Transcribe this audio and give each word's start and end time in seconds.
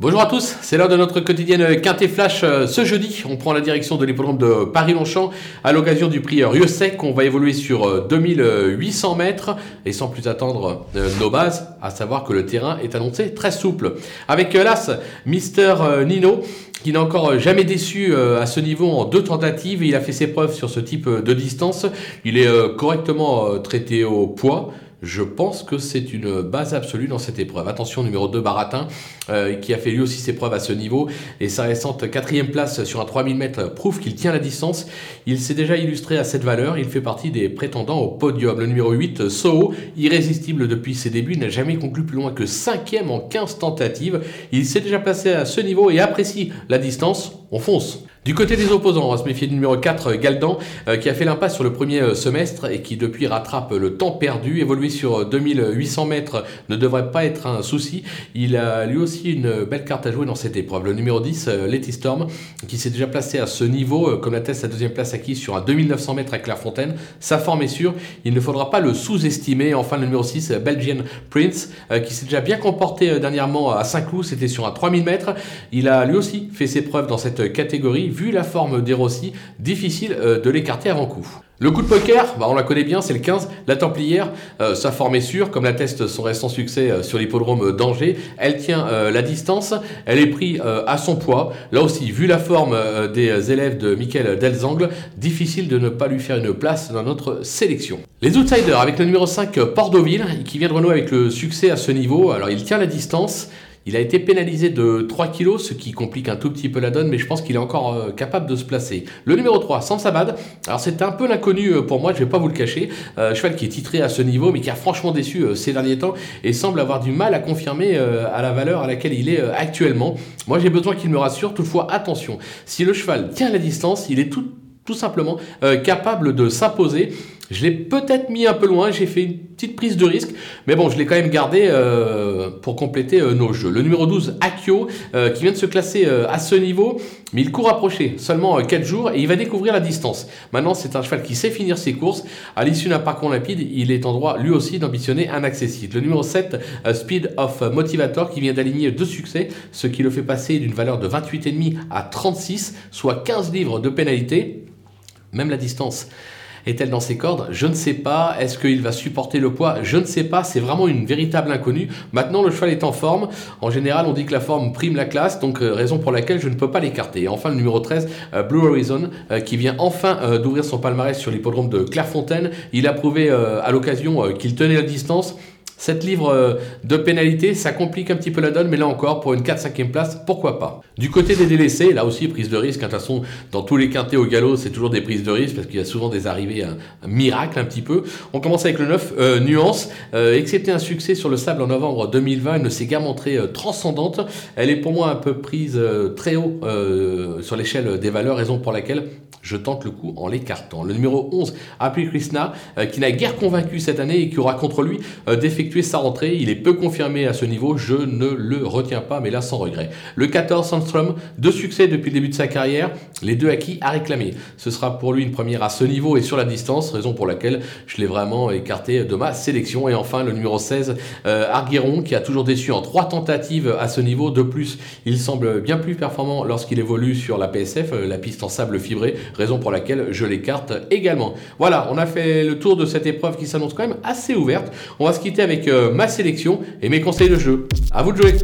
Bonjour 0.00 0.22
à 0.22 0.24
tous, 0.24 0.56
c'est 0.62 0.78
l'heure 0.78 0.88
de 0.88 0.96
notre 0.96 1.20
quotidienne 1.20 1.78
Quintet 1.82 2.08
Flash. 2.08 2.40
Euh, 2.42 2.66
ce 2.66 2.86
jeudi, 2.86 3.22
on 3.28 3.36
prend 3.36 3.52
la 3.52 3.60
direction 3.60 3.96
de 3.96 4.06
l'hippodrome 4.06 4.38
de 4.38 4.64
Paris-Longchamp 4.64 5.28
à 5.62 5.72
l'occasion 5.72 6.08
du 6.08 6.22
prix 6.22 6.42
Rieux-Sec. 6.42 7.04
On 7.04 7.12
va 7.12 7.24
évoluer 7.24 7.52
sur 7.52 8.08
2800 8.08 9.12
euh, 9.12 9.14
mètres 9.14 9.56
et 9.84 9.92
sans 9.92 10.08
plus 10.08 10.26
attendre 10.26 10.86
euh, 10.96 11.10
nos 11.20 11.28
bases, 11.28 11.68
à 11.82 11.90
savoir 11.90 12.24
que 12.24 12.32
le 12.32 12.46
terrain 12.46 12.78
est 12.82 12.94
annoncé 12.94 13.34
très 13.34 13.50
souple. 13.50 13.96
Avec 14.26 14.54
l'As, 14.54 14.90
Mister 15.26 15.74
Nino, 16.06 16.40
qui 16.82 16.92
n'a 16.92 17.02
encore 17.02 17.38
jamais 17.38 17.64
déçu 17.64 18.14
à 18.16 18.46
ce 18.46 18.58
niveau 18.60 18.88
en 18.88 19.04
deux 19.04 19.22
tentatives. 19.22 19.84
Il 19.84 19.94
a 19.94 20.00
fait 20.00 20.12
ses 20.12 20.28
preuves 20.28 20.54
sur 20.54 20.70
ce 20.70 20.80
type 20.80 21.10
de 21.10 21.32
distance. 21.34 21.84
Il 22.24 22.38
est 22.38 22.48
correctement 22.78 23.58
traité 23.58 24.04
au 24.04 24.26
poids. 24.28 24.72
Je 25.02 25.22
pense 25.22 25.62
que 25.62 25.78
c'est 25.78 26.12
une 26.12 26.42
base 26.42 26.74
absolue 26.74 27.08
dans 27.08 27.18
cette 27.18 27.38
épreuve. 27.38 27.68
Attention, 27.68 28.02
numéro 28.02 28.28
2, 28.28 28.40
Baratin, 28.40 28.88
euh, 29.30 29.54
qui 29.54 29.72
a 29.72 29.78
fait 29.78 29.90
lui 29.90 30.00
aussi 30.00 30.18
ses 30.20 30.34
preuves 30.34 30.52
à 30.52 30.60
ce 30.60 30.72
niveau. 30.72 31.08
Et 31.40 31.48
sa 31.48 31.62
récente 31.62 32.10
quatrième 32.10 32.48
place 32.48 32.84
sur 32.84 33.00
un 33.00 33.06
3000 33.06 33.36
mètres 33.36 33.74
prouve 33.74 33.98
qu'il 33.98 34.14
tient 34.14 34.32
la 34.32 34.38
distance. 34.38 34.86
Il 35.26 35.40
s'est 35.40 35.54
déjà 35.54 35.76
illustré 35.76 36.18
à 36.18 36.24
cette 36.24 36.44
valeur. 36.44 36.76
Il 36.76 36.84
fait 36.84 37.00
partie 37.00 37.30
des 37.30 37.48
prétendants 37.48 38.00
au 38.00 38.08
podium. 38.08 38.58
Le 38.60 38.66
numéro 38.66 38.92
8, 38.92 39.30
Soho, 39.30 39.72
irrésistible 39.96 40.68
depuis 40.68 40.94
ses 40.94 41.10
débuts, 41.10 41.36
n'a 41.36 41.48
jamais 41.48 41.76
conclu 41.76 42.04
plus 42.04 42.16
loin 42.16 42.32
que 42.32 42.44
5 42.44 42.96
en 43.08 43.20
15 43.20 43.58
tentatives. 43.58 44.20
Il 44.52 44.66
s'est 44.66 44.80
déjà 44.80 44.98
placé 44.98 45.32
à 45.32 45.46
ce 45.46 45.60
niveau 45.60 45.90
et 45.90 46.00
apprécie 46.00 46.52
la 46.68 46.78
distance. 46.78 47.32
On 47.50 47.58
fonce. 47.58 48.04
Du 48.26 48.34
côté 48.34 48.54
des 48.54 48.70
opposants, 48.70 49.08
on 49.08 49.12
va 49.12 49.16
se 49.16 49.24
méfier 49.24 49.46
du 49.46 49.54
numéro 49.54 49.78
4, 49.78 50.12
Galdan, 50.16 50.58
euh, 50.88 50.98
qui 50.98 51.08
a 51.08 51.14
fait 51.14 51.24
l'impasse 51.24 51.54
sur 51.54 51.64
le 51.64 51.72
premier 51.72 52.02
euh, 52.02 52.14
semestre 52.14 52.70
et 52.70 52.82
qui 52.82 52.98
depuis 52.98 53.26
rattrape 53.26 53.72
le 53.72 53.94
temps 53.96 54.10
perdu. 54.10 54.60
Évoluer 54.60 54.90
sur 54.90 55.24
2800 55.24 56.04
mètres 56.04 56.44
ne 56.68 56.76
devrait 56.76 57.12
pas 57.12 57.24
être 57.24 57.46
un 57.46 57.62
souci. 57.62 58.02
Il 58.34 58.58
a 58.58 58.84
lui 58.84 58.98
aussi 58.98 59.32
une 59.32 59.64
belle 59.64 59.86
carte 59.86 60.04
à 60.06 60.12
jouer 60.12 60.26
dans 60.26 60.34
cette 60.34 60.54
épreuve. 60.58 60.84
Le 60.84 60.92
numéro 60.92 61.18
10, 61.18 61.46
euh, 61.48 61.66
Letty 61.66 61.92
Storm, 61.92 62.26
qui 62.68 62.76
s'est 62.76 62.90
déjà 62.90 63.06
placé 63.06 63.38
à 63.38 63.46
ce 63.46 63.64
niveau, 63.64 64.18
comme 64.18 64.34
l'atteste 64.34 64.60
sa 64.60 64.68
deuxième 64.68 64.92
place 64.92 65.14
acquise 65.14 65.38
sur 65.38 65.56
un 65.56 65.62
2900 65.62 66.12
mètres 66.12 66.34
à 66.34 66.38
Clairefontaine. 66.38 66.96
Sa 67.20 67.38
forme 67.38 67.62
est 67.62 67.68
sûre, 67.68 67.94
il 68.26 68.34
ne 68.34 68.40
faudra 68.40 68.68
pas 68.68 68.80
le 68.80 68.92
sous-estimer. 68.92 69.72
Enfin, 69.72 69.96
le 69.96 70.04
numéro 70.04 70.22
6, 70.22 70.52
Belgian 70.62 71.04
Prince, 71.30 71.70
qui 72.04 72.12
s'est 72.12 72.26
déjà 72.26 72.42
bien 72.42 72.58
comporté 72.58 73.18
dernièrement 73.18 73.72
à 73.72 73.82
Saint-Cloud, 73.84 74.26
c'était 74.26 74.48
sur 74.48 74.66
un 74.66 74.72
3000 74.72 75.04
mètres. 75.04 75.34
Il 75.72 75.88
a 75.88 76.04
lui 76.04 76.16
aussi 76.16 76.50
fait 76.52 76.66
ses 76.66 76.82
preuves 76.82 77.06
dans 77.06 77.16
cette 77.16 77.54
catégorie 77.54 78.09
vu 78.10 78.30
la 78.30 78.42
forme 78.42 78.82
des 78.82 78.92
Rossi, 78.92 79.32
difficile 79.58 80.16
euh, 80.18 80.40
de 80.40 80.50
l'écarter 80.50 80.90
avant 80.90 81.06
coup. 81.06 81.26
Le 81.62 81.70
coup 81.70 81.82
de 81.82 81.86
poker, 81.86 82.36
bah 82.38 82.46
on 82.48 82.54
la 82.54 82.62
connaît 82.62 82.84
bien, 82.84 83.02
c'est 83.02 83.12
le 83.12 83.18
15. 83.18 83.48
La 83.66 83.76
Templière, 83.76 84.32
euh, 84.62 84.74
sa 84.74 84.90
forme 84.90 85.14
est 85.14 85.20
sûre, 85.20 85.50
comme 85.50 85.64
l'atteste 85.64 86.06
son 86.06 86.22
récent 86.22 86.48
succès 86.48 86.90
euh, 86.90 87.02
sur 87.02 87.18
l'hippodrome 87.18 87.76
d'Angers. 87.76 88.16
Elle 88.38 88.56
tient 88.56 88.86
la 89.10 89.22
distance, 89.22 89.74
elle 90.06 90.18
est 90.18 90.26
prise 90.26 90.62
à 90.86 90.96
son 90.96 91.16
poids. 91.16 91.52
Là 91.72 91.82
aussi, 91.82 92.10
vu 92.10 92.26
la 92.26 92.38
forme 92.38 92.76
des 93.12 93.52
élèves 93.52 93.78
de 93.78 93.94
Michael 93.94 94.38
Delzangle, 94.38 94.88
difficile 95.16 95.68
de 95.68 95.78
ne 95.78 95.88
pas 95.88 96.08
lui 96.08 96.18
faire 96.18 96.38
une 96.38 96.54
place 96.54 96.92
dans 96.92 97.02
notre 97.02 97.44
sélection. 97.44 98.00
Les 98.22 98.36
outsiders, 98.36 98.80
avec 98.80 98.98
le 98.98 99.04
numéro 99.04 99.26
5, 99.26 99.58
Port-Deauville, 99.74 100.24
qui 100.44 100.58
vient 100.58 100.68
de 100.68 100.74
renouer 100.74 100.92
avec 100.92 101.10
le 101.10 101.30
succès 101.30 101.70
à 101.70 101.76
ce 101.76 101.92
niveau. 101.92 102.30
Alors, 102.32 102.50
il 102.50 102.62
tient 102.64 102.78
la 102.78 102.86
distance. 102.86 103.48
Il 103.86 103.96
a 103.96 104.00
été 104.00 104.18
pénalisé 104.18 104.68
de 104.68 105.06
3 105.08 105.28
kg, 105.28 105.58
ce 105.58 105.72
qui 105.72 105.92
complique 105.92 106.28
un 106.28 106.36
tout 106.36 106.50
petit 106.50 106.68
peu 106.68 106.80
la 106.80 106.90
donne, 106.90 107.08
mais 107.08 107.16
je 107.16 107.26
pense 107.26 107.40
qu'il 107.40 107.56
est 107.56 107.58
encore 107.60 107.94
euh, 107.94 108.10
capable 108.10 108.46
de 108.46 108.54
se 108.54 108.64
placer. 108.64 109.06
Le 109.24 109.36
numéro 109.36 109.56
3, 109.56 109.80
Sansabad. 109.80 110.36
Alors 110.66 110.80
c'est 110.80 111.00
un 111.00 111.12
peu 111.12 111.26
l'inconnu 111.26 111.72
euh, 111.72 111.82
pour 111.82 111.98
moi, 111.98 112.12
je 112.12 112.18
vais 112.18 112.26
pas 112.26 112.36
vous 112.36 112.48
le 112.48 112.52
cacher. 112.54 112.90
Euh, 113.16 113.34
cheval 113.34 113.56
qui 113.56 113.64
est 113.64 113.68
titré 113.68 114.02
à 114.02 114.10
ce 114.10 114.20
niveau, 114.20 114.52
mais 114.52 114.60
qui 114.60 114.68
a 114.68 114.74
franchement 114.74 115.12
déçu 115.12 115.56
ces 115.56 115.72
derniers 115.72 115.98
temps 115.98 116.12
et 116.44 116.52
semble 116.52 116.78
avoir 116.78 117.00
du 117.00 117.10
mal 117.10 117.32
à 117.32 117.38
confirmer 117.38 117.96
à 117.96 118.42
la 118.42 118.52
valeur 118.52 118.82
à 118.82 118.86
laquelle 118.86 119.14
il 119.14 119.28
est 119.28 119.40
actuellement. 119.40 120.16
Moi 120.46 120.58
j'ai 120.58 120.70
besoin 120.70 120.94
qu'il 120.94 121.08
me 121.10 121.18
rassure. 121.18 121.54
Toutefois, 121.54 121.90
attention, 121.90 122.38
si 122.66 122.84
le 122.84 122.92
cheval 122.92 123.30
tient 123.30 123.50
la 123.50 123.58
distance, 123.58 124.08
il 124.10 124.20
est 124.20 124.30
tout 124.30 124.94
simplement 124.94 125.38
capable 125.84 126.34
de 126.34 126.48
s'imposer. 126.48 127.12
Je 127.50 127.64
l'ai 127.64 127.72
peut-être 127.72 128.30
mis 128.30 128.46
un 128.46 128.54
peu 128.54 128.66
loin, 128.66 128.92
j'ai 128.92 129.06
fait 129.06 129.24
une 129.24 129.38
petite 129.38 129.74
prise 129.74 129.96
de 129.96 130.04
risque, 130.04 130.30
mais 130.68 130.76
bon, 130.76 130.88
je 130.88 130.96
l'ai 130.96 131.04
quand 131.04 131.16
même 131.16 131.30
gardé 131.30 131.64
euh, 131.64 132.48
pour 132.48 132.76
compléter 132.76 133.20
euh, 133.20 133.34
nos 133.34 133.52
jeux. 133.52 133.70
Le 133.70 133.82
numéro 133.82 134.06
12, 134.06 134.36
Akio, 134.40 134.86
euh, 135.16 135.30
qui 135.30 135.42
vient 135.42 135.50
de 135.50 135.56
se 135.56 135.66
classer 135.66 136.06
à 136.06 136.38
ce 136.38 136.54
niveau, 136.54 137.00
mais 137.32 137.42
il 137.42 137.50
court 137.50 137.68
approché, 137.68 138.14
seulement 138.18 138.62
4 138.62 138.84
jours, 138.84 139.10
et 139.10 139.18
il 139.18 139.26
va 139.26 139.34
découvrir 139.34 139.72
la 139.72 139.80
distance. 139.80 140.28
Maintenant, 140.52 140.74
c'est 140.74 140.94
un 140.94 141.02
cheval 141.02 141.22
qui 141.22 141.34
sait 141.34 141.50
finir 141.50 141.76
ses 141.76 141.94
courses. 141.94 142.22
À 142.54 142.64
l'issue 142.64 142.88
d'un 142.88 143.00
parcours 143.00 143.30
limpide, 143.30 143.60
il 143.60 143.90
est 143.90 144.06
en 144.06 144.12
droit 144.12 144.38
lui 144.38 144.50
aussi 144.50 144.78
d'ambitionner 144.78 145.28
un 145.28 145.42
accessible. 145.42 145.96
Le 145.96 146.02
numéro 146.02 146.22
7, 146.22 146.56
Speed 146.94 147.34
of 147.36 147.60
Motivator, 147.62 148.30
qui 148.30 148.40
vient 148.40 148.52
d'aligner 148.52 148.92
deux 148.92 149.04
succès, 149.04 149.48
ce 149.72 149.88
qui 149.88 150.04
le 150.04 150.10
fait 150.10 150.22
passer 150.22 150.60
d'une 150.60 150.72
valeur 150.72 150.98
de 150.98 151.08
28,5 151.08 151.74
à 151.90 152.02
36, 152.02 152.76
soit 152.92 153.24
15 153.24 153.52
livres 153.52 153.80
de 153.80 153.88
pénalité. 153.88 154.66
Même 155.32 155.50
la 155.50 155.56
distance 155.56 156.08
est-elle 156.66 156.90
dans 156.90 157.00
ses 157.00 157.16
cordes? 157.16 157.48
Je 157.50 157.66
ne 157.66 157.74
sais 157.74 157.94
pas. 157.94 158.36
Est-ce 158.40 158.58
qu'il 158.58 158.82
va 158.82 158.92
supporter 158.92 159.38
le 159.38 159.52
poids? 159.52 159.76
Je 159.82 159.96
ne 159.96 160.04
sais 160.04 160.24
pas. 160.24 160.44
C'est 160.44 160.60
vraiment 160.60 160.88
une 160.88 161.06
véritable 161.06 161.50
inconnue. 161.52 161.88
Maintenant, 162.12 162.42
le 162.42 162.50
cheval 162.50 162.70
est 162.70 162.84
en 162.84 162.92
forme. 162.92 163.28
En 163.60 163.70
général, 163.70 164.06
on 164.06 164.12
dit 164.12 164.24
que 164.24 164.32
la 164.32 164.40
forme 164.40 164.72
prime 164.72 164.96
la 164.96 165.04
classe, 165.04 165.40
donc 165.40 165.62
euh, 165.62 165.72
raison 165.72 165.98
pour 165.98 166.12
laquelle 166.12 166.40
je 166.40 166.48
ne 166.48 166.54
peux 166.54 166.70
pas 166.70 166.80
l'écarter. 166.80 167.28
Enfin, 167.28 167.50
le 167.50 167.56
numéro 167.56 167.80
13, 167.80 168.08
euh, 168.34 168.42
Blue 168.42 168.66
Horizon, 168.66 169.10
euh, 169.30 169.40
qui 169.40 169.56
vient 169.56 169.74
enfin 169.78 170.38
d'ouvrir 170.38 170.64
son 170.64 170.78
palmarès 170.78 171.18
sur 171.18 171.30
l'hippodrome 171.30 171.68
de 171.68 171.82
Clairefontaine. 171.82 172.50
Il 172.72 172.86
a 172.86 172.92
prouvé 172.92 173.30
à 173.30 173.70
l'occasion 173.70 174.32
qu'il 174.32 174.54
tenait 174.54 174.74
la 174.74 174.82
distance. 174.82 175.36
Cette 175.80 176.04
livre 176.04 176.28
euh, 176.28 176.56
de 176.84 176.98
pénalité, 176.98 177.54
ça 177.54 177.72
complique 177.72 178.10
un 178.10 178.16
petit 178.16 178.30
peu 178.30 178.42
la 178.42 178.50
donne, 178.50 178.68
mais 178.68 178.76
là 178.76 178.86
encore, 178.86 179.20
pour 179.20 179.32
une 179.32 179.40
4-5e 179.40 179.90
place, 179.90 180.20
pourquoi 180.26 180.58
pas? 180.58 180.82
Du 180.98 181.08
côté 181.08 181.34
des 181.34 181.46
délaissés, 181.46 181.94
là 181.94 182.04
aussi, 182.04 182.28
prise 182.28 182.50
de 182.50 182.58
risque. 182.58 182.82
Hein, 182.82 182.88
de 182.88 182.90
toute 182.90 183.00
façon, 183.00 183.22
dans 183.50 183.62
tous 183.62 183.78
les 183.78 183.88
quintés 183.88 184.18
au 184.18 184.26
galop, 184.26 184.56
c'est 184.56 184.68
toujours 184.68 184.90
des 184.90 185.00
prises 185.00 185.22
de 185.22 185.30
risque 185.30 185.54
parce 185.54 185.66
qu'il 185.66 185.76
y 185.76 185.80
a 185.80 185.86
souvent 185.86 186.10
des 186.10 186.26
arrivées, 186.26 186.64
un, 186.64 186.76
miracle 187.08 187.58
un 187.58 187.64
petit 187.64 187.80
peu. 187.80 188.02
On 188.34 188.40
commence 188.40 188.66
avec 188.66 188.78
le 188.78 188.88
9, 188.88 189.14
euh, 189.18 189.40
Nuance. 189.40 189.88
Euh, 190.12 190.36
excepté 190.36 190.70
un 190.70 190.78
succès 190.78 191.14
sur 191.14 191.30
le 191.30 191.38
sable 191.38 191.62
en 191.62 191.68
novembre 191.68 192.10
2020, 192.10 192.56
elle 192.56 192.62
ne 192.62 192.68
s'est 192.68 192.84
guère 192.84 193.00
montrée 193.00 193.38
transcendante. 193.54 194.20
Elle 194.56 194.68
est 194.68 194.76
pour 194.82 194.92
moi 194.92 195.08
un 195.08 195.16
peu 195.16 195.38
prise 195.38 195.80
très 196.14 196.36
haut 196.36 196.60
sur 197.40 197.56
l'échelle 197.56 197.98
des 197.98 198.10
valeurs, 198.10 198.36
raison 198.36 198.58
pour 198.58 198.72
laquelle 198.72 199.04
je 199.40 199.56
tente 199.56 199.84
le 199.84 199.90
coup 199.90 200.12
en 200.18 200.28
l'écartant. 200.28 200.84
Le 200.84 200.92
numéro 200.92 201.30
11, 201.32 201.54
Happy 201.78 202.06
Krishna, 202.06 202.52
qui 202.92 203.00
n'a 203.00 203.10
guère 203.10 203.36
convaincu 203.36 203.80
cette 203.80 203.98
année 203.98 204.20
et 204.20 204.28
qui 204.28 204.38
aura 204.38 204.54
contre 204.54 204.82
lui 204.82 204.98
d'effectuer 205.26 205.69
sa 205.82 205.98
rentrée. 205.98 206.36
Il 206.38 206.50
est 206.50 206.56
peu 206.56 206.74
confirmé 206.74 207.26
à 207.26 207.32
ce 207.32 207.44
niveau, 207.44 207.76
je 207.76 207.94
ne 207.94 208.26
le 208.26 208.66
retiens 208.66 209.00
pas, 209.00 209.20
mais 209.20 209.30
là 209.30 209.40
sans 209.40 209.58
regret. 209.58 209.90
Le 210.16 210.26
14, 210.26 210.68
Sandstrom, 210.68 211.14
deux 211.38 211.52
succès 211.52 211.88
depuis 211.88 212.10
le 212.10 212.14
début 212.14 212.28
de 212.28 212.34
sa 212.34 212.48
carrière, 212.48 212.90
les 213.22 213.36
deux 213.36 213.48
acquis 213.48 213.78
à 213.80 213.90
réclamer. 213.90 214.34
Ce 214.56 214.70
sera 214.70 214.98
pour 214.98 215.12
lui 215.12 215.22
une 215.22 215.30
première 215.30 215.62
à 215.62 215.68
ce 215.68 215.84
niveau 215.84 216.16
et 216.16 216.22
sur 216.22 216.36
la 216.36 216.44
distance, 216.44 216.90
raison 216.90 217.14
pour 217.14 217.26
laquelle 217.26 217.60
je 217.86 217.98
l'ai 217.98 218.06
vraiment 218.06 218.50
écarté 218.50 219.04
de 219.04 219.14
ma 219.14 219.32
sélection. 219.32 219.88
Et 219.88 219.94
enfin, 219.94 220.24
le 220.24 220.32
numéro 220.32 220.58
16, 220.58 220.96
euh, 221.26 221.46
Argueron, 221.50 222.02
qui 222.02 222.14
a 222.14 222.20
toujours 222.20 222.44
déçu 222.44 222.72
en 222.72 222.82
trois 222.82 223.08
tentatives 223.08 223.74
à 223.78 223.88
ce 223.88 224.00
niveau. 224.00 224.30
De 224.30 224.42
plus, 224.42 224.78
il 225.06 225.18
semble 225.18 225.60
bien 225.60 225.78
plus 225.78 225.94
performant 225.94 226.44
lorsqu'il 226.44 226.78
évolue 226.78 227.14
sur 227.14 227.38
la 227.38 227.48
PSF, 227.48 227.92
euh, 227.92 228.06
la 228.06 228.18
piste 228.18 228.42
en 228.42 228.48
sable 228.48 228.80
fibré, 228.80 229.14
raison 229.34 229.58
pour 229.58 229.70
laquelle 229.70 230.08
je 230.10 230.26
l'écarte 230.26 230.72
également. 230.90 231.34
Voilà, 231.58 231.88
on 231.90 231.98
a 231.98 232.06
fait 232.06 232.44
le 232.44 232.58
tour 232.58 232.76
de 232.76 232.86
cette 232.86 233.06
épreuve 233.06 233.36
qui 233.36 233.46
s'annonce 233.46 233.74
quand 233.74 233.86
même 233.86 233.96
assez 234.02 234.34
ouverte. 234.34 234.72
On 234.98 235.06
va 235.06 235.12
se 235.12 235.20
quitter 235.20 235.42
avec 235.42 235.59
euh, 235.68 235.92
ma 235.92 236.08
sélection 236.08 236.60
et 236.82 236.88
mes 236.88 237.00
conseils 237.00 237.28
de 237.28 237.36
jeu. 237.36 237.66
À 237.92 238.02
vous 238.02 238.12
de 238.12 238.18
jouer 238.22 238.34